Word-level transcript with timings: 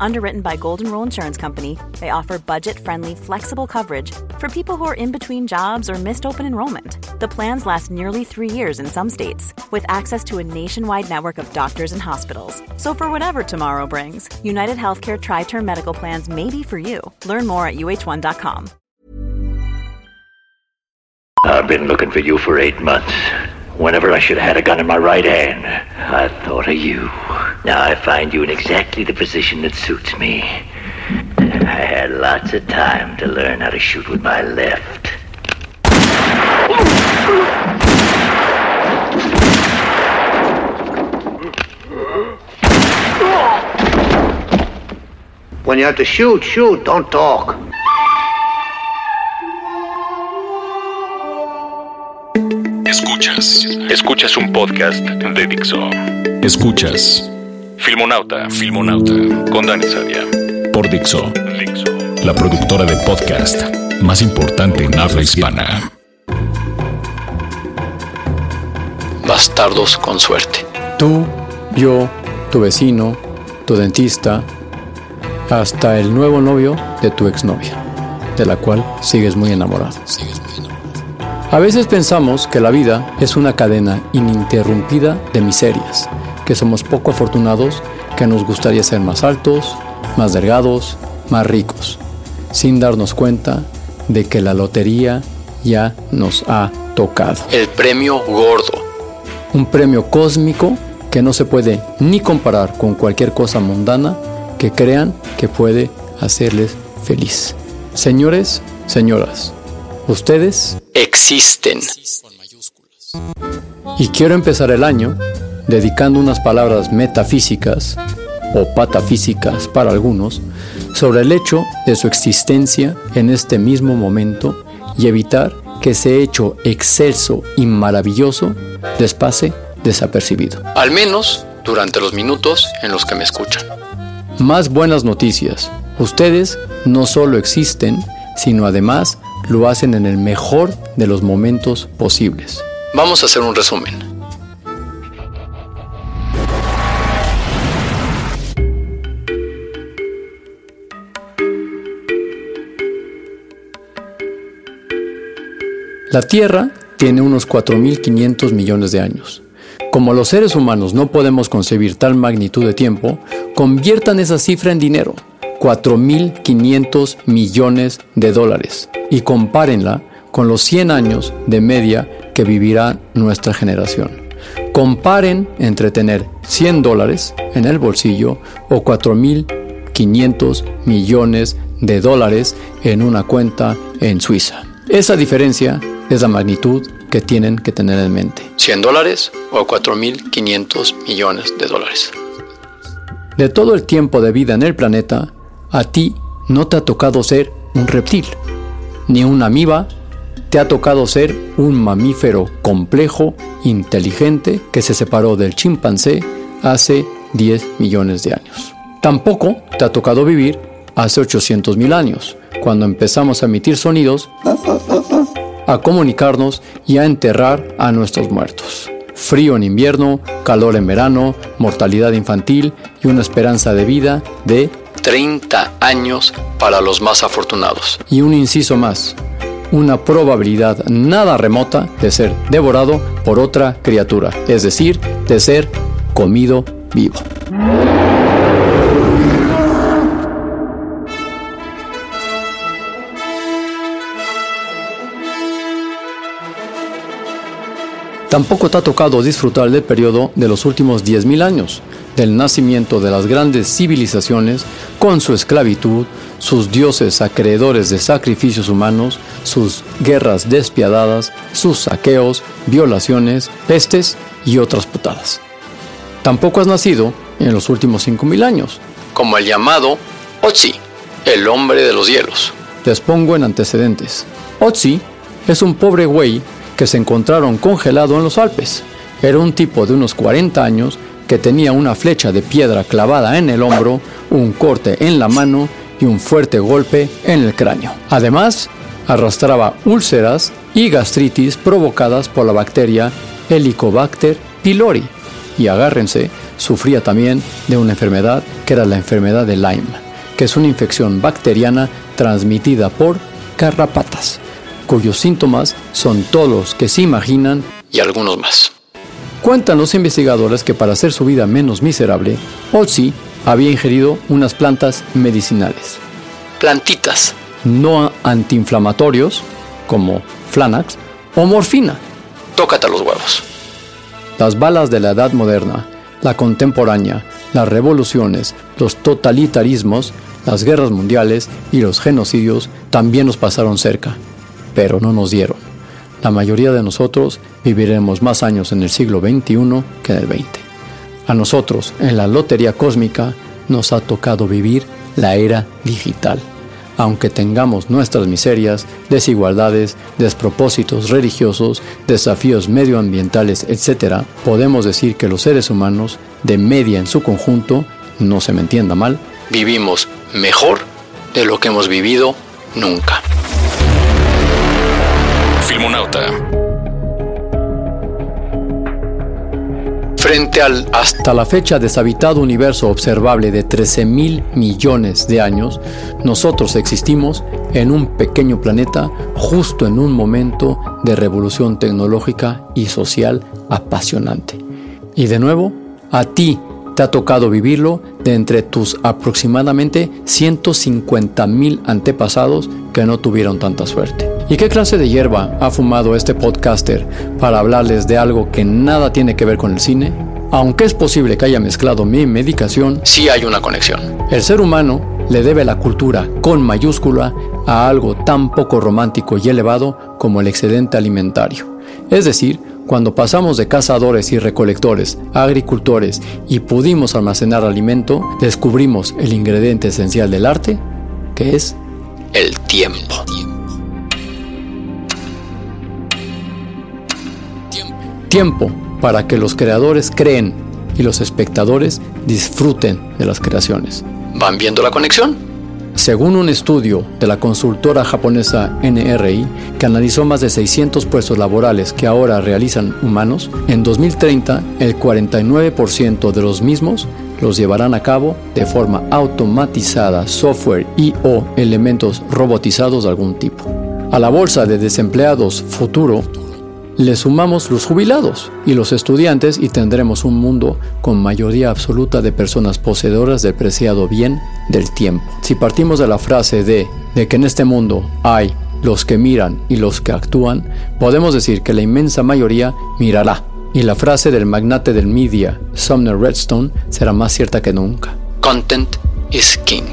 Underwritten 0.00 0.40
by 0.40 0.56
Golden 0.56 0.90
Rule 0.90 1.02
Insurance 1.02 1.36
Company, 1.36 1.78
they 2.00 2.10
offer 2.10 2.38
budget 2.38 2.78
friendly, 2.78 3.14
flexible 3.14 3.66
coverage 3.66 4.12
for 4.38 4.48
people 4.48 4.76
who 4.76 4.84
are 4.84 4.94
in 4.94 5.12
between 5.12 5.46
jobs 5.46 5.88
or 5.90 5.94
missed 5.94 6.26
open 6.26 6.46
enrollment. 6.46 6.98
The 7.20 7.28
plans 7.28 7.66
last 7.66 7.90
nearly 7.90 8.24
three 8.24 8.50
years 8.50 8.80
in 8.80 8.86
some 8.86 9.10
states, 9.10 9.54
with 9.70 9.84
access 9.88 10.22
to 10.24 10.38
a 10.38 10.44
nationwide 10.44 11.08
network 11.08 11.38
of 11.38 11.52
doctors 11.52 11.92
and 11.92 12.02
hospitals. 12.02 12.62
So, 12.76 12.94
for 12.94 13.10
whatever 13.10 13.42
tomorrow 13.42 13.86
brings, 13.86 14.28
United 14.44 14.76
Healthcare 14.76 15.20
Tri 15.20 15.44
Term 15.44 15.64
Medical 15.64 15.94
Plans 15.94 16.28
may 16.28 16.50
be 16.50 16.62
for 16.62 16.78
you. 16.78 17.00
Learn 17.24 17.46
more 17.46 17.66
at 17.66 17.76
uh1.com. 17.76 18.70
I've 21.44 21.68
been 21.68 21.86
looking 21.86 22.10
for 22.10 22.18
you 22.18 22.38
for 22.38 22.58
eight 22.58 22.80
months. 22.80 23.12
Whenever 23.78 24.10
I 24.10 24.18
should 24.18 24.38
have 24.38 24.48
had 24.48 24.56
a 24.56 24.62
gun 24.62 24.80
in 24.80 24.86
my 24.86 24.98
right 24.98 25.24
hand, 25.24 25.64
I 25.66 26.28
thought 26.44 26.66
of 26.66 26.74
you. 26.74 27.08
Now 27.66 27.82
I 27.82 27.96
find 27.96 28.32
you 28.32 28.44
in 28.44 28.50
exactly 28.50 29.02
the 29.02 29.12
position 29.12 29.62
that 29.62 29.74
suits 29.74 30.16
me. 30.18 30.40
I 30.40 31.82
had 31.94 32.12
lots 32.12 32.52
of 32.52 32.64
time 32.68 33.16
to 33.16 33.26
learn 33.26 33.60
how 33.60 33.70
to 33.70 33.78
shoot 33.80 34.08
with 34.08 34.22
my 34.22 34.40
left. 34.40 35.08
When 45.64 45.80
you 45.80 45.86
have 45.86 45.96
to 45.96 46.04
shoot, 46.04 46.44
shoot, 46.44 46.84
don't 46.84 47.10
talk. 47.10 47.56
Escuchas. 52.86 53.66
Escuchas 53.90 54.36
un 54.36 54.52
podcast 54.52 55.00
de 55.04 55.46
Dixo. 55.48 55.90
Escuchas. 56.44 57.35
Filmonauta. 57.78 58.48
Filmonauta. 58.50 59.12
Con 59.50 59.66
Dani 59.66 59.84
Sadia. 59.84 60.24
Por 60.72 60.88
Dixo. 60.88 61.32
Dixo. 61.58 61.84
La 62.24 62.34
productora 62.34 62.84
de 62.84 62.96
podcast 63.04 63.62
más 64.00 64.22
importante 64.22 64.84
en 64.84 64.98
habla 64.98 65.22
hispana. 65.22 65.90
Bastardos 69.26 69.96
con 69.98 70.18
suerte. 70.18 70.66
Tú, 70.98 71.24
yo, 71.76 72.08
tu 72.50 72.60
vecino, 72.60 73.16
tu 73.66 73.76
dentista, 73.76 74.42
hasta 75.50 75.98
el 75.98 76.14
nuevo 76.14 76.40
novio 76.40 76.76
de 77.02 77.10
tu 77.10 77.28
exnovia, 77.28 77.76
de 78.36 78.46
la 78.46 78.56
cual 78.56 78.84
sigues 79.00 79.36
muy 79.36 79.52
enamorado. 79.52 79.92
Sigues 80.04 80.40
muy 80.40 80.52
enamorado. 80.58 80.76
A 81.50 81.58
veces 81.58 81.86
pensamos 81.86 82.46
que 82.46 82.60
la 82.60 82.70
vida 82.70 83.14
es 83.20 83.36
una 83.36 83.54
cadena 83.54 84.00
ininterrumpida 84.12 85.18
de 85.32 85.40
miserias, 85.40 86.08
que 86.46 86.54
somos 86.54 86.82
poco 86.82 87.10
afortunados, 87.10 87.82
que 88.16 88.26
nos 88.26 88.46
gustaría 88.46 88.82
ser 88.82 89.00
más 89.00 89.24
altos, 89.24 89.76
más 90.16 90.32
delgados, 90.32 90.96
más 91.28 91.46
ricos, 91.46 91.98
sin 92.52 92.80
darnos 92.80 93.12
cuenta 93.12 93.64
de 94.08 94.24
que 94.24 94.40
la 94.40 94.54
lotería 94.54 95.22
ya 95.64 95.94
nos 96.12 96.44
ha 96.48 96.70
tocado. 96.94 97.44
El 97.50 97.68
premio 97.68 98.24
gordo. 98.24 98.86
Un 99.52 99.66
premio 99.66 100.08
cósmico 100.08 100.78
que 101.10 101.22
no 101.22 101.32
se 101.32 101.44
puede 101.44 101.82
ni 101.98 102.20
comparar 102.20 102.78
con 102.78 102.94
cualquier 102.94 103.32
cosa 103.32 103.58
mundana 103.58 104.16
que 104.58 104.70
crean 104.70 105.14
que 105.36 105.48
puede 105.48 105.90
hacerles 106.20 106.76
feliz. 107.02 107.54
Señores, 107.94 108.62
señoras, 108.86 109.52
ustedes 110.08 110.78
existen. 110.94 111.80
Y 113.98 114.08
quiero 114.08 114.34
empezar 114.34 114.70
el 114.70 114.84
año 114.84 115.16
dedicando 115.66 116.18
unas 116.20 116.40
palabras 116.40 116.92
metafísicas 116.92 117.96
o 118.54 118.72
patafísicas 118.74 119.68
para 119.68 119.90
algunos 119.90 120.40
sobre 120.94 121.22
el 121.22 121.32
hecho 121.32 121.64
de 121.86 121.96
su 121.96 122.06
existencia 122.06 122.96
en 123.14 123.30
este 123.30 123.58
mismo 123.58 123.94
momento 123.94 124.64
y 124.96 125.08
evitar 125.08 125.52
que 125.80 125.90
ese 125.90 126.22
hecho 126.22 126.56
excelso 126.64 127.42
y 127.56 127.66
maravilloso 127.66 128.54
les 128.98 129.14
pase 129.14 129.52
desapercibido. 129.84 130.62
Al 130.74 130.90
menos 130.90 131.44
durante 131.64 132.00
los 132.00 132.12
minutos 132.12 132.66
en 132.82 132.92
los 132.92 133.04
que 133.04 133.14
me 133.14 133.24
escuchan. 133.24 133.64
Más 134.38 134.68
buenas 134.68 135.04
noticias. 135.04 135.70
Ustedes 135.98 136.58
no 136.84 137.06
solo 137.06 137.38
existen, 137.38 137.98
sino 138.36 138.66
además 138.66 139.18
lo 139.48 139.68
hacen 139.68 139.94
en 139.94 140.06
el 140.06 140.16
mejor 140.16 140.74
de 140.96 141.06
los 141.06 141.22
momentos 141.22 141.88
posibles. 141.98 142.62
Vamos 142.94 143.22
a 143.22 143.26
hacer 143.26 143.42
un 143.42 143.54
resumen. 143.54 144.15
La 156.16 156.22
Tierra 156.22 156.70
tiene 156.96 157.20
unos 157.20 157.46
4.500 157.46 158.52
millones 158.52 158.90
de 158.90 159.02
años. 159.02 159.42
Como 159.92 160.14
los 160.14 160.28
seres 160.28 160.56
humanos 160.56 160.94
no 160.94 161.08
podemos 161.08 161.50
concebir 161.50 161.96
tal 161.96 162.14
magnitud 162.14 162.64
de 162.64 162.72
tiempo, 162.72 163.18
conviertan 163.54 164.18
esa 164.18 164.38
cifra 164.38 164.72
en 164.72 164.78
dinero, 164.78 165.14
4.500 165.60 167.18
millones 167.26 168.00
de 168.14 168.32
dólares, 168.32 168.88
y 169.10 169.20
compárenla 169.20 170.02
con 170.30 170.48
los 170.48 170.62
100 170.62 170.90
años 170.90 171.34
de 171.46 171.60
media 171.60 172.08
que 172.34 172.44
vivirá 172.44 172.98
nuestra 173.12 173.52
generación. 173.52 174.10
Comparen 174.72 175.46
entre 175.58 175.90
tener 175.90 176.24
100 176.46 176.80
dólares 176.80 177.34
en 177.54 177.66
el 177.66 177.78
bolsillo 177.78 178.38
o 178.70 178.82
4.500 178.82 180.64
millones 180.86 181.58
de 181.82 182.00
dólares 182.00 182.56
en 182.84 183.02
una 183.02 183.24
cuenta 183.24 183.76
en 184.00 184.22
Suiza. 184.22 184.62
Esa 184.88 185.14
diferencia 185.14 185.78
es 186.10 186.22
la 186.22 186.28
magnitud 186.28 186.86
que 187.10 187.20
tienen 187.20 187.56
que 187.56 187.72
tener 187.72 187.98
en 187.98 188.12
mente. 188.12 188.42
100 188.56 188.82
dólares 188.82 189.32
o 189.50 189.66
4.500 189.66 190.94
millones 191.06 191.54
de 191.58 191.66
dólares. 191.66 192.10
De 193.36 193.48
todo 193.48 193.74
el 193.74 193.84
tiempo 193.84 194.20
de 194.20 194.32
vida 194.32 194.54
en 194.54 194.62
el 194.62 194.74
planeta, 194.74 195.32
a 195.70 195.84
ti 195.84 196.14
no 196.48 196.68
te 196.68 196.76
ha 196.76 196.80
tocado 196.80 197.22
ser 197.22 197.52
un 197.74 197.86
reptil, 197.86 198.24
ni 199.08 199.24
una 199.24 199.46
amiba, 199.46 199.88
te 200.48 200.58
ha 200.58 200.68
tocado 200.68 201.06
ser 201.06 201.34
un 201.56 201.74
mamífero 201.74 202.46
complejo, 202.62 203.34
inteligente, 203.64 204.60
que 204.72 204.80
se 204.80 204.94
separó 204.94 205.36
del 205.36 205.54
chimpancé 205.54 206.24
hace 206.62 207.04
10 207.34 207.78
millones 207.78 208.22
de 208.22 208.34
años. 208.34 208.72
Tampoco 209.02 209.56
te 209.78 209.84
ha 209.84 209.92
tocado 209.92 210.24
vivir 210.24 210.58
hace 210.94 211.20
800 211.20 211.76
mil 211.76 211.92
años, 211.92 212.36
cuando 212.62 212.86
empezamos 212.86 213.42
a 213.42 213.46
emitir 213.46 213.76
sonidos, 213.76 214.30
a 215.66 215.78
comunicarnos 215.78 216.62
y 216.86 216.98
a 216.98 217.04
enterrar 217.04 217.74
a 217.78 217.92
nuestros 217.92 218.30
muertos. 218.30 218.90
Frío 219.14 219.56
en 219.56 219.62
invierno, 219.62 220.20
calor 220.44 220.76
en 220.76 220.86
verano, 220.86 221.34
mortalidad 221.58 222.12
infantil 222.12 222.72
y 223.02 223.08
una 223.08 223.22
esperanza 223.22 223.72
de 223.72 223.84
vida 223.84 224.22
de 224.44 224.70
30 225.02 225.72
años 225.80 226.34
para 226.58 226.80
los 226.80 227.00
más 227.00 227.22
afortunados. 227.22 227.98
Y 228.10 228.20
un 228.20 228.34
inciso 228.34 228.76
más, 228.76 229.16
una 229.72 230.04
probabilidad 230.04 230.84
nada 230.86 231.36
remota 231.36 231.88
de 232.00 232.10
ser 232.10 232.34
devorado 232.50 233.00
por 233.24 233.38
otra 233.38 233.76
criatura, 233.82 234.30
es 234.48 234.62
decir, 234.62 235.00
de 235.28 235.40
ser 235.40 235.68
comido 236.12 236.64
vivo. 236.94 237.16
Tampoco 248.36 248.68
te 248.68 248.76
ha 248.76 248.82
tocado 248.82 249.22
disfrutar 249.22 249.70
del 249.70 249.82
periodo 249.82 250.30
de 250.34 250.46
los 250.46 250.66
últimos 250.66 251.02
10.000 251.06 251.42
años, 251.42 251.80
del 252.16 252.36
nacimiento 252.36 253.00
de 253.00 253.10
las 253.10 253.26
grandes 253.26 253.66
civilizaciones 253.66 254.62
con 254.98 255.22
su 255.22 255.32
esclavitud, 255.32 256.04
sus 256.38 256.70
dioses 256.70 257.22
acreedores 257.22 257.88
de 257.88 257.98
sacrificios 257.98 258.68
humanos, 258.68 259.18
sus 259.42 259.84
guerras 260.00 260.50
despiadadas, 260.50 261.32
sus 261.54 261.78
saqueos, 261.78 262.42
violaciones, 262.66 263.48
pestes 263.66 264.18
y 264.44 264.58
otras 264.58 264.84
putadas. 264.84 265.40
Tampoco 266.20 266.60
has 266.60 266.66
nacido 266.66 267.14
en 267.38 267.54
los 267.54 267.70
últimos 267.70 268.06
5.000 268.06 268.44
años. 268.44 268.80
Como 269.14 269.38
el 269.38 269.46
llamado 269.46 269.96
Otzi, 270.42 270.74
el 271.24 271.48
hombre 271.48 271.84
de 271.84 271.94
los 271.94 272.06
hielos. 272.06 272.52
Les 272.84 273.00
pongo 273.00 273.34
en 273.34 273.44
antecedentes. 273.44 274.26
Otzi 274.60 275.00
es 275.48 275.62
un 275.62 275.74
pobre 275.74 276.04
güey 276.04 276.42
que 276.76 276.86
se 276.86 276.98
encontraron 276.98 277.56
congelado 277.58 278.16
en 278.16 278.24
los 278.24 278.38
Alpes. 278.38 278.82
Era 279.22 279.38
un 279.38 279.52
tipo 279.52 279.86
de 279.86 279.94
unos 279.94 280.14
40 280.14 280.62
años 280.62 280.98
que 281.26 281.38
tenía 281.38 281.72
una 281.72 281.94
flecha 281.94 282.32
de 282.32 282.42
piedra 282.42 282.84
clavada 282.84 283.38
en 283.38 283.50
el 283.50 283.62
hombro, 283.62 284.00
un 284.30 284.52
corte 284.52 285.06
en 285.06 285.18
la 285.18 285.28
mano 285.28 285.68
y 286.00 286.04
un 286.04 286.20
fuerte 286.20 286.58
golpe 286.58 287.08
en 287.24 287.42
el 287.42 287.54
cráneo. 287.54 287.92
Además, 288.10 288.68
arrastraba 289.08 289.74
úlceras 289.84 290.52
y 290.74 290.90
gastritis 290.90 291.56
provocadas 291.56 292.28
por 292.28 292.46
la 292.46 292.52
bacteria 292.52 293.10
Helicobacter 293.48 294.36
pylori. 294.62 295.04
Y 295.58 295.68
agárrense, 295.68 296.30
sufría 296.58 297.02
también 297.02 297.42
de 297.68 297.76
una 297.76 297.92
enfermedad 297.92 298.42
que 298.66 298.74
era 298.74 298.84
la 298.84 298.96
enfermedad 298.96 299.46
de 299.46 299.56
Lyme, 299.56 299.86
que 300.36 300.44
es 300.44 300.56
una 300.56 300.66
infección 300.66 301.22
bacteriana 301.22 301.88
transmitida 302.14 302.90
por 302.90 303.16
garrapatas, 303.56 304.38
cuyos 304.86 305.18
síntomas 305.18 305.74
son 305.92 306.22
todos 306.22 306.48
los 306.48 306.74
que 306.74 306.88
se 306.88 307.02
imaginan 307.02 307.62
y 307.92 308.00
algunos 308.00 308.38
más. 308.38 308.72
Cuentan 309.42 309.78
los 309.78 309.94
investigadores 309.94 310.64
que 310.64 310.74
para 310.74 310.94
hacer 310.94 311.12
su 311.12 311.24
vida 311.24 311.46
menos 311.46 311.82
miserable, 311.82 312.36
Otzi 312.72 313.12
había 313.44 313.70
ingerido 313.70 314.18
unas 314.28 314.54
plantas 314.54 315.04
medicinales. 315.14 315.98
Plantitas. 316.58 317.34
No 317.64 318.12
antiinflamatorios, 318.22 319.42
como 319.86 320.22
Flanax, 320.50 320.96
o 321.34 321.46
morfina. 321.46 321.96
Tócate 322.54 322.88
los 322.88 323.02
huevos. 323.02 323.42
Las 324.38 324.58
balas 324.58 324.90
de 324.90 325.00
la 325.00 325.10
edad 325.10 325.32
moderna, 325.32 325.86
la 326.22 326.36
contemporánea, 326.36 327.24
las 327.52 327.68
revoluciones, 327.68 328.54
los 328.78 328.96
totalitarismos, 328.96 330.12
las 330.44 330.64
guerras 330.64 330.90
mundiales 330.90 331.48
y 331.72 331.80
los 331.80 332.00
genocidios 332.00 332.68
también 332.90 333.26
nos 333.26 333.36
pasaron 333.36 333.78
cerca, 333.78 334.16
pero 334.76 335.00
no 335.00 335.12
nos 335.12 335.32
dieron. 335.32 335.56
La 336.22 336.30
mayoría 336.30 336.70
de 336.70 336.84
nosotros 336.84 337.40
viviremos 337.64 338.22
más 338.22 338.44
años 338.44 338.70
en 338.70 338.84
el 338.84 338.90
siglo 338.90 339.20
XXI 339.20 339.82
que 340.04 340.12
en 340.12 340.18
el 340.18 340.28
XX. 340.28 340.46
A 341.26 341.34
nosotros, 341.34 341.92
en 341.98 342.16
la 342.16 342.28
lotería 342.28 342.72
cósmica, 342.72 343.34
nos 343.68 343.92
ha 343.92 344.00
tocado 344.00 344.46
vivir 344.46 344.84
la 345.16 345.34
era 345.34 345.66
digital. 345.82 346.38
Aunque 346.98 347.28
tengamos 347.28 347.90
nuestras 347.90 348.26
miserias, 348.26 348.86
desigualdades, 349.10 349.96
despropósitos 350.18 351.10
religiosos, 351.10 351.82
desafíos 352.06 352.68
medioambientales, 352.68 353.66
etc., 353.68 354.22
podemos 354.44 354.84
decir 354.84 355.16
que 355.16 355.28
los 355.28 355.42
seres 355.42 355.68
humanos, 355.68 356.18
de 356.42 356.58
media 356.58 356.98
en 356.98 357.06
su 357.06 357.22
conjunto, 357.22 357.84
no 358.18 358.40
se 358.40 358.52
me 358.52 358.62
entienda 358.62 358.94
mal, 358.94 359.18
vivimos 359.50 360.08
mejor 360.32 360.80
de 361.34 361.44
lo 361.44 361.58
que 361.58 361.68
hemos 361.68 361.88
vivido 361.88 362.34
nunca. 362.74 363.22
Filmonauta. 365.66 366.20
Frente 370.16 370.62
al 370.62 370.86
hasta 370.92 371.34
la 371.34 371.44
fecha 371.44 371.80
deshabitado 371.80 372.40
universo 372.40 372.88
observable 372.88 373.50
de 373.50 373.64
13 373.64 374.04
mil 374.04 374.44
millones 374.54 375.26
de 375.26 375.40
años, 375.40 375.80
nosotros 376.22 376.76
existimos 376.76 377.42
en 377.74 377.90
un 377.90 378.16
pequeño 378.16 378.60
planeta 378.60 379.10
justo 379.34 379.88
en 379.88 379.98
un 379.98 380.12
momento 380.12 380.78
de 381.02 381.16
revolución 381.16 381.80
tecnológica 381.80 382.62
y 382.76 382.86
social 382.86 383.42
apasionante. 383.68 384.58
Y 385.16 385.26
de 385.26 385.40
nuevo, 385.40 385.72
a 386.12 386.24
ti 386.24 386.60
te 386.94 387.02
ha 387.02 387.10
tocado 387.10 387.50
vivirlo 387.50 388.00
de 388.22 388.34
entre 388.34 388.62
tus 388.62 388.96
aproximadamente 389.02 390.12
150 390.26 391.44
mil 391.48 391.80
antepasados 391.86 392.70
que 392.92 393.04
no 393.04 393.18
tuvieron 393.18 393.58
tanta 393.58 393.84
suerte. 393.84 394.35
¿Y 394.48 394.56
qué 394.56 394.68
clase 394.68 394.96
de 394.96 395.08
hierba 395.08 395.58
ha 395.60 395.72
fumado 395.72 396.14
este 396.14 396.32
podcaster 396.32 397.04
para 397.40 397.58
hablarles 397.58 398.06
de 398.06 398.16
algo 398.16 398.52
que 398.52 398.64
nada 398.64 399.12
tiene 399.12 399.34
que 399.34 399.44
ver 399.44 399.56
con 399.56 399.72
el 399.72 399.80
cine? 399.80 400.12
Aunque 400.52 400.84
es 400.84 400.94
posible 400.94 401.36
que 401.36 401.46
haya 401.46 401.58
mezclado 401.58 402.04
mi 402.04 402.26
medicación, 402.26 403.00
sí 403.02 403.28
hay 403.28 403.44
una 403.44 403.60
conexión. 403.60 404.00
El 404.30 404.42
ser 404.42 404.60
humano 404.60 405.00
le 405.28 405.42
debe 405.42 405.64
la 405.64 405.80
cultura 405.80 406.28
con 406.42 406.62
mayúscula 406.62 407.34
a 407.66 407.88
algo 407.88 408.14
tan 408.14 408.52
poco 408.52 408.80
romántico 408.80 409.36
y 409.36 409.48
elevado 409.48 410.16
como 410.18 410.40
el 410.40 410.46
excedente 410.46 410.96
alimentario. 410.96 411.78
Es 412.08 412.24
decir, 412.24 412.60
cuando 412.86 413.16
pasamos 413.16 413.56
de 413.56 413.66
cazadores 413.66 414.30
y 414.30 414.38
recolectores 414.38 415.18
a 415.34 415.42
agricultores 415.42 416.22
y 416.48 416.60
pudimos 416.60 417.16
almacenar 417.16 417.64
alimento, 417.64 418.22
descubrimos 418.40 419.12
el 419.18 419.32
ingrediente 419.32 419.88
esencial 419.88 420.30
del 420.30 420.46
arte, 420.46 420.78
que 421.34 421.56
es 421.56 421.74
el 422.32 422.60
tiempo. 422.60 423.24
Tiempo 428.36 428.70
para 429.00 429.26
que 429.26 429.38
los 429.38 429.54
creadores 429.54 430.12
creen 430.14 430.52
y 430.98 431.02
los 431.02 431.22
espectadores 431.22 432.02
disfruten 432.26 433.16
de 433.16 433.24
las 433.24 433.40
creaciones. 433.40 434.04
¿Van 434.34 434.58
viendo 434.58 434.82
la 434.82 434.90
conexión? 434.90 435.34
Según 435.94 436.36
un 436.36 436.50
estudio 436.50 437.02
de 437.18 437.28
la 437.28 437.40
consultora 437.40 438.04
japonesa 438.04 438.78
NRI, 438.82 439.46
que 439.78 439.86
analizó 439.86 440.26
más 440.26 440.42
de 440.42 440.50
600 440.50 441.06
puestos 441.06 441.38
laborales 441.38 441.94
que 441.94 442.06
ahora 442.06 442.42
realizan 442.42 442.94
humanos, 443.00 443.48
en 443.68 443.82
2030 443.82 444.62
el 444.80 445.00
49% 445.00 446.30
de 446.30 446.42
los 446.42 446.60
mismos 446.60 447.08
los 447.40 447.56
llevarán 447.56 447.94
a 447.94 448.02
cabo 448.02 448.36
de 448.54 448.66
forma 448.66 449.02
automatizada, 449.10 450.28
software 450.28 450.86
y 450.98 451.14
o 451.24 451.42
elementos 451.56 452.22
robotizados 452.30 453.04
de 453.04 453.08
algún 453.08 453.38
tipo. 453.38 453.64
A 454.12 454.18
la 454.18 454.28
bolsa 454.28 454.66
de 454.66 454.76
desempleados 454.76 455.62
futuro 455.62 456.22
le 456.98 457.14
sumamos 457.14 457.70
los 457.70 457.84
jubilados 457.84 458.50
y 458.64 458.74
los 458.74 458.92
estudiantes 458.92 459.58
y 459.58 459.68
tendremos 459.68 460.24
un 460.24 460.34
mundo 460.34 460.78
con 461.02 461.16
mayoría 461.18 461.70
absoluta 461.70 462.22
de 462.22 462.32
personas 462.32 462.78
poseedoras 462.78 463.42
del 463.42 463.54
preciado 463.54 464.08
bien 464.08 464.40
del 464.68 464.90
tiempo. 464.92 465.24
Si 465.42 465.54
partimos 465.54 465.98
de 465.98 466.08
la 466.08 466.18
frase 466.18 466.64
de, 466.64 466.86
de 467.14 467.28
que 467.28 467.36
en 467.36 467.44
este 467.44 467.64
mundo 467.64 468.08
hay 468.22 468.54
los 468.82 469.04
que 469.04 469.18
miran 469.18 469.60
y 469.68 469.76
los 469.76 470.00
que 470.00 470.12
actúan, 470.12 470.68
podemos 470.98 471.34
decir 471.34 471.62
que 471.62 471.74
la 471.74 471.82
inmensa 471.82 472.22
mayoría 472.22 472.74
mirará. 472.98 473.44
Y 473.74 473.82
la 473.82 473.94
frase 473.94 474.30
del 474.30 474.46
magnate 474.46 474.94
del 474.94 475.06
media, 475.06 475.60
Sumner 475.74 476.16
Redstone, 476.16 476.70
será 476.88 477.12
más 477.12 477.32
cierta 477.32 477.60
que 477.60 477.74
nunca. 477.74 478.16
Content 478.40 478.96
is 479.30 479.58
king. 479.66 479.84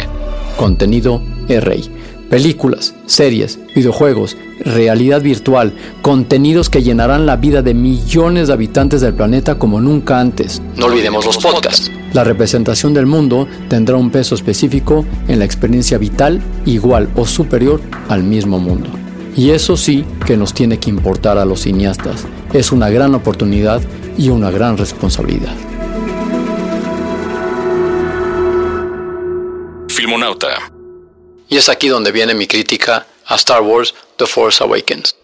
Contenido 0.55 1.21
es 1.49 1.61
rey 1.61 1.91
películas, 2.33 2.95
series, 3.05 3.59
videojuegos, 3.75 4.37
realidad 4.65 5.21
virtual, 5.21 5.71
contenidos 6.01 6.67
que 6.67 6.81
llenarán 6.81 7.27
la 7.27 7.35
vida 7.35 7.61
de 7.61 7.75
millones 7.75 8.47
de 8.47 8.53
habitantes 8.53 9.01
del 9.01 9.13
planeta 9.13 9.59
como 9.59 9.79
nunca 9.79 10.19
antes. 10.19 10.59
No 10.75 10.87
olvidemos 10.87 11.27
los 11.27 11.37
podcasts. 11.37 11.91
La 12.11 12.23
representación 12.23 12.95
del 12.95 13.05
mundo 13.05 13.47
tendrá 13.69 13.97
un 13.97 14.09
peso 14.09 14.33
específico 14.33 15.05
en 15.27 15.37
la 15.37 15.45
experiencia 15.45 15.99
vital 15.99 16.41
igual 16.65 17.07
o 17.15 17.27
superior 17.27 17.79
al 18.09 18.23
mismo 18.23 18.57
mundo. 18.57 18.89
Y 19.37 19.51
eso 19.51 19.77
sí 19.77 20.03
que 20.25 20.35
nos 20.35 20.55
tiene 20.55 20.79
que 20.79 20.89
importar 20.89 21.37
a 21.37 21.45
los 21.45 21.59
cineastas. 21.61 22.25
Es 22.51 22.71
una 22.71 22.89
gran 22.89 23.13
oportunidad 23.13 23.79
y 24.17 24.29
una 24.29 24.49
gran 24.49 24.75
responsabilidad. 24.79 25.53
Filmonauta 29.87 30.72
y 31.53 31.57
es 31.57 31.69
aquí 31.69 31.87
donde 31.87 32.11
viene 32.11 32.33
mi 32.33 32.47
crítica 32.47 33.05
a 33.27 33.35
Star 33.35 33.61
Wars 33.61 33.93
The 34.17 34.25
Force 34.25 34.63
Awakens. 34.63 35.15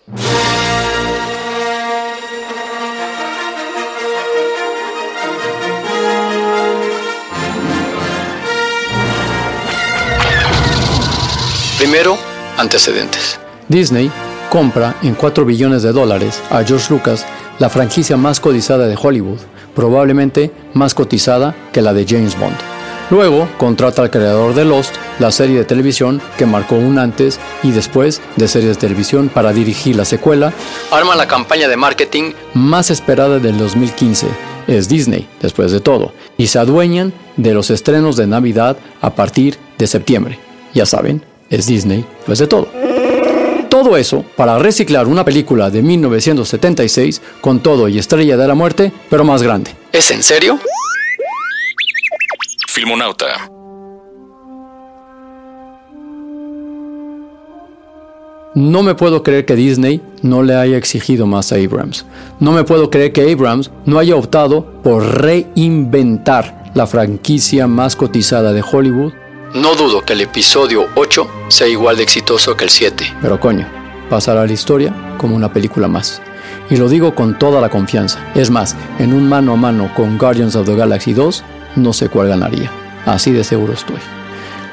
Primero, 11.79 12.15
antecedentes. 12.57 13.39
Disney 13.67 14.11
compra 14.51 14.97
en 15.01 15.15
4 15.15 15.43
billones 15.45 15.81
de 15.81 15.91
dólares 15.91 16.43
a 16.51 16.63
George 16.63 16.93
Lucas 16.93 17.25
la 17.57 17.71
franquicia 17.71 18.17
más 18.17 18.39
codizada 18.39 18.85
de 18.85 18.95
Hollywood, 19.01 19.39
probablemente 19.73 20.51
más 20.75 20.93
cotizada 20.93 21.55
que 21.73 21.81
la 21.81 21.91
de 21.91 22.05
James 22.07 22.37
Bond. 22.37 22.68
Luego 23.09 23.49
contrata 23.57 24.03
al 24.03 24.11
creador 24.11 24.53
de 24.53 24.65
Lost, 24.65 24.95
la 25.17 25.31
serie 25.31 25.57
de 25.57 25.65
televisión 25.65 26.21
que 26.37 26.45
marcó 26.45 26.75
un 26.75 26.99
antes 26.99 27.39
y 27.63 27.71
después 27.71 28.21
de 28.35 28.47
series 28.47 28.75
de 28.75 28.81
televisión 28.81 29.29
para 29.29 29.51
dirigir 29.51 29.95
la 29.95 30.05
secuela. 30.05 30.53
Arma 30.91 31.15
la 31.15 31.27
campaña 31.27 31.67
de 31.67 31.75
marketing 31.75 32.33
más 32.53 32.91
esperada 32.91 33.39
del 33.39 33.57
2015. 33.57 34.27
Es 34.67 34.87
Disney, 34.87 35.27
después 35.41 35.71
de 35.71 35.79
todo, 35.79 36.13
y 36.37 36.47
se 36.47 36.59
adueñan 36.59 37.11
de 37.37 37.55
los 37.55 37.71
estrenos 37.71 38.15
de 38.15 38.27
Navidad 38.27 38.77
a 39.01 39.15
partir 39.15 39.57
de 39.79 39.87
septiembre. 39.87 40.37
Ya 40.75 40.85
saben, 40.85 41.23
es 41.49 41.65
Disney, 41.65 42.05
después 42.17 42.37
de 42.37 42.45
todo. 42.45 42.67
Todo 43.69 43.97
eso 43.97 44.23
para 44.35 44.59
reciclar 44.59 45.07
una 45.07 45.25
película 45.25 45.71
de 45.71 45.81
1976 45.81 47.21
con 47.41 47.61
todo 47.61 47.87
y 47.87 47.97
Estrella 47.97 48.37
de 48.37 48.47
la 48.47 48.53
Muerte, 48.53 48.91
pero 49.09 49.23
más 49.23 49.41
grande. 49.41 49.71
¿Es 49.91 50.11
en 50.11 50.21
serio? 50.21 50.59
Filmonauta. 52.69 53.49
No 58.53 58.83
me 58.83 58.93
puedo 58.93 59.23
creer 59.23 59.45
que 59.45 59.55
Disney 59.55 60.01
no 60.21 60.43
le 60.43 60.55
haya 60.55 60.77
exigido 60.77 61.25
más 61.25 61.51
a 61.51 61.55
Abrams. 61.55 62.05
No 62.39 62.51
me 62.51 62.63
puedo 62.63 62.91
creer 62.91 63.11
que 63.11 63.31
Abrams 63.31 63.71
no 63.85 63.97
haya 63.97 64.15
optado 64.15 64.81
por 64.83 65.03
reinventar 65.19 66.71
la 66.75 66.85
franquicia 66.85 67.65
más 67.65 67.95
cotizada 67.95 68.53
de 68.53 68.61
Hollywood 68.61 69.13
No 69.55 69.73
dudo 69.73 70.05
que 70.05 70.13
el 70.13 70.21
episodio 70.21 70.85
8 70.95 71.27
sea 71.47 71.67
igual 71.67 71.97
de 71.97 72.03
exitoso 72.03 72.55
que 72.55 72.65
el 72.65 72.69
7. 72.69 73.15
Pero 73.19 73.39
coño, 73.39 73.67
pasará 74.11 74.43
a 74.43 74.45
la 74.45 74.53
historia 74.53 74.93
como 75.17 75.35
una 75.35 75.51
película 75.51 75.87
más. 75.87 76.21
Y 76.69 76.77
lo 76.77 76.87
digo 76.87 77.15
con 77.15 77.39
toda 77.39 77.61
la 77.61 77.69
confianza. 77.69 78.23
Es 78.35 78.51
más, 78.51 78.75
en 78.99 79.13
un 79.13 79.27
mano 79.27 79.53
a 79.53 79.55
mano 79.55 79.91
con 79.95 80.19
Guardians 80.19 80.55
of 80.55 80.67
the 80.67 80.75
Galaxy 80.75 81.13
2, 81.13 81.43
no 81.75 81.93
sé 81.93 82.09
cuál 82.09 82.29
ganaría. 82.29 82.71
Así 83.05 83.31
de 83.31 83.43
seguro 83.43 83.73
estoy. 83.73 83.99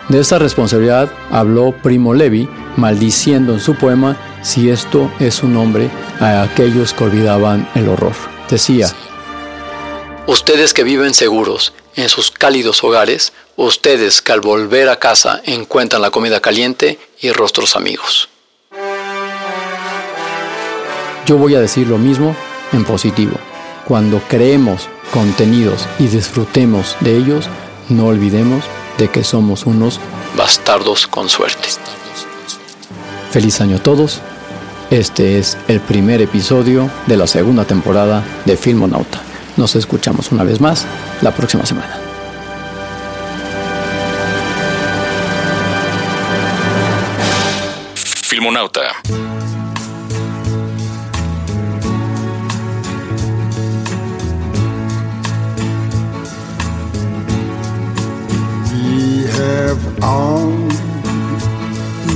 De 0.08 0.20
esta 0.20 0.38
responsabilidad 0.38 1.10
habló 1.30 1.72
Primo 1.82 2.14
Levi, 2.14 2.48
maldiciendo 2.76 3.52
en 3.52 3.60
su 3.60 3.74
poema 3.74 4.16
si 4.42 4.70
esto 4.70 5.10
es 5.18 5.42
un 5.42 5.54
nombre 5.54 5.90
a 6.20 6.42
aquellos 6.42 6.92
que 6.92 7.04
olvidaban 7.04 7.68
el 7.74 7.88
horror. 7.88 8.14
Decía, 8.48 8.88
Ustedes 10.28 10.74
que 10.74 10.84
viven 10.84 11.14
seguros 11.14 11.72
en 11.94 12.08
sus 12.08 12.30
cálidos 12.30 12.82
hogares, 12.84 13.32
ustedes 13.56 14.22
que 14.22 14.32
al 14.32 14.40
volver 14.40 14.88
a 14.88 14.98
casa 14.98 15.40
encuentran 15.44 16.02
la 16.02 16.10
comida 16.10 16.40
caliente 16.40 16.98
y 17.20 17.30
rostros 17.30 17.76
amigos. 17.76 18.28
Yo 21.26 21.36
voy 21.36 21.54
a 21.56 21.60
decir 21.60 21.88
lo 21.88 21.98
mismo 21.98 22.36
en 22.72 22.84
positivo. 22.84 23.36
Cuando 23.86 24.20
creemos 24.28 24.88
contenidos 25.12 25.86
y 25.98 26.08
disfrutemos 26.08 26.96
de 27.00 27.16
ellos, 27.16 27.48
no 27.88 28.06
olvidemos 28.06 28.64
de 28.98 29.08
que 29.08 29.24
somos 29.24 29.66
unos 29.66 30.00
bastardos 30.36 31.06
con 31.06 31.28
suerte. 31.28 31.68
Feliz 33.30 33.60
año 33.60 33.76
a 33.76 33.82
todos. 33.82 34.20
Este 34.90 35.38
es 35.38 35.58
el 35.68 35.80
primer 35.80 36.22
episodio 36.22 36.88
de 37.06 37.16
la 37.16 37.26
segunda 37.26 37.64
temporada 37.64 38.22
de 38.44 38.56
Filmonauta. 38.56 39.20
Nos 39.56 39.74
escuchamos 39.74 40.30
una 40.32 40.44
vez 40.44 40.60
más 40.60 40.86
la 41.22 41.32
próxima 41.32 41.66
semana. 41.66 41.98
Filmonauta. 48.22 48.82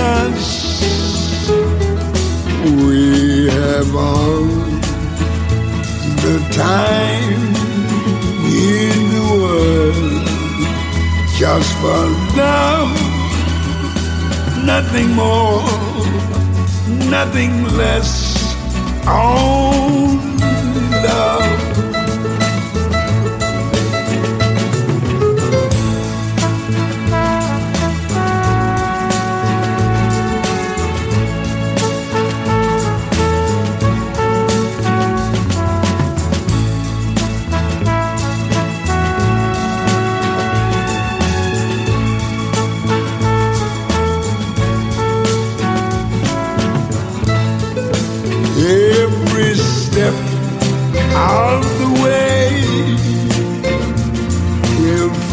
us. 0.00 1.50
We 2.86 3.48
have 3.48 3.94
all 3.94 4.44
the 6.24 6.36
time 6.52 7.54
in 8.44 8.98
the 9.16 9.26
world 9.42 10.26
just 11.38 11.72
for 11.80 12.02
love, 12.36 12.92
nothing 14.64 15.08
more, 15.14 15.62
nothing 17.08 17.64
less. 17.76 18.12
Only 19.06 20.20
love. 21.02 21.49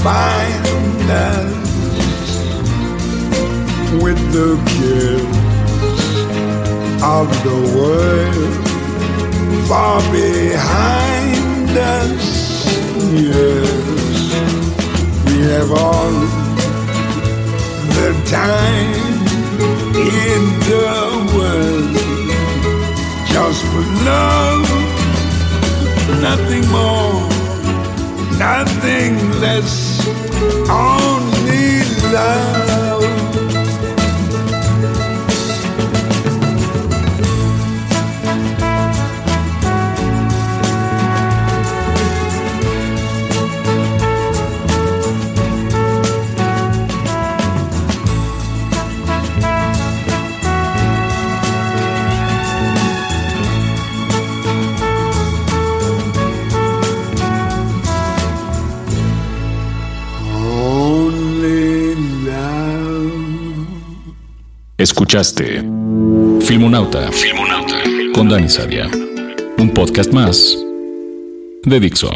Find 0.08 1.10
us 1.10 2.28
with 4.04 4.22
the 4.36 4.52
kiss 4.72 5.28
of 7.18 7.28
the 7.48 7.60
world 7.76 8.54
far 9.68 10.00
behind 10.12 11.70
us. 12.00 12.26
Yes, 13.28 14.24
we 15.28 15.38
have 15.52 15.72
all 15.86 16.16
the 17.98 18.12
time 18.40 19.14
in 20.24 20.42
the 20.72 20.90
world 21.36 21.96
just 23.34 23.62
for 23.72 23.86
love, 24.10 24.68
nothing 26.28 26.66
more, 26.78 27.37
nothing 28.38 29.15
less, 29.39 30.08
only 30.70 31.84
love. 32.13 32.87
Escuchaste 64.88 65.60
Filmonauta. 66.48 67.12
Filmonauta. 67.12 67.84
Con 68.15 68.29
Dani 68.29 68.48
Sadia. 68.48 68.86
Un 69.60 69.74
podcast 69.74 70.13
más 70.13 70.56
de 71.65 71.79
Dixo. 71.82 72.10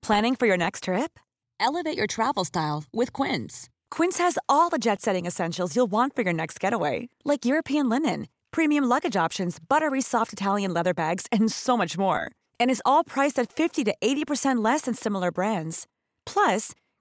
Planning 0.00 0.36
for 0.36 0.46
your 0.46 0.56
next 0.56 0.84
trip? 0.84 1.18
Elevate 1.60 1.98
your 1.98 2.06
travel 2.06 2.46
style 2.46 2.84
with 2.94 3.12
Quince. 3.12 3.68
Quince 3.90 4.16
has 4.16 4.38
all 4.48 4.70
the 4.70 4.78
jet 4.78 5.02
setting 5.02 5.26
essentials 5.26 5.76
you'll 5.76 5.90
want 5.90 6.16
for 6.16 6.22
your 6.22 6.32
next 6.32 6.58
getaway, 6.58 7.10
like 7.26 7.44
European 7.44 7.90
linen, 7.90 8.28
premium 8.52 8.84
luggage 8.84 9.16
options, 9.16 9.58
buttery 9.58 10.00
soft 10.00 10.32
Italian 10.32 10.72
leather 10.72 10.94
bags, 10.94 11.26
and 11.30 11.52
so 11.52 11.76
much 11.76 11.98
more. 11.98 12.30
And 12.58 12.70
is 12.70 12.80
all 12.86 13.04
priced 13.04 13.38
at 13.38 13.52
50 13.52 13.84
to 13.84 13.94
80% 14.02 14.64
less 14.64 14.82
than 14.82 14.94
similar 14.94 15.30
brands. 15.30 15.86
Plus, 16.24 16.72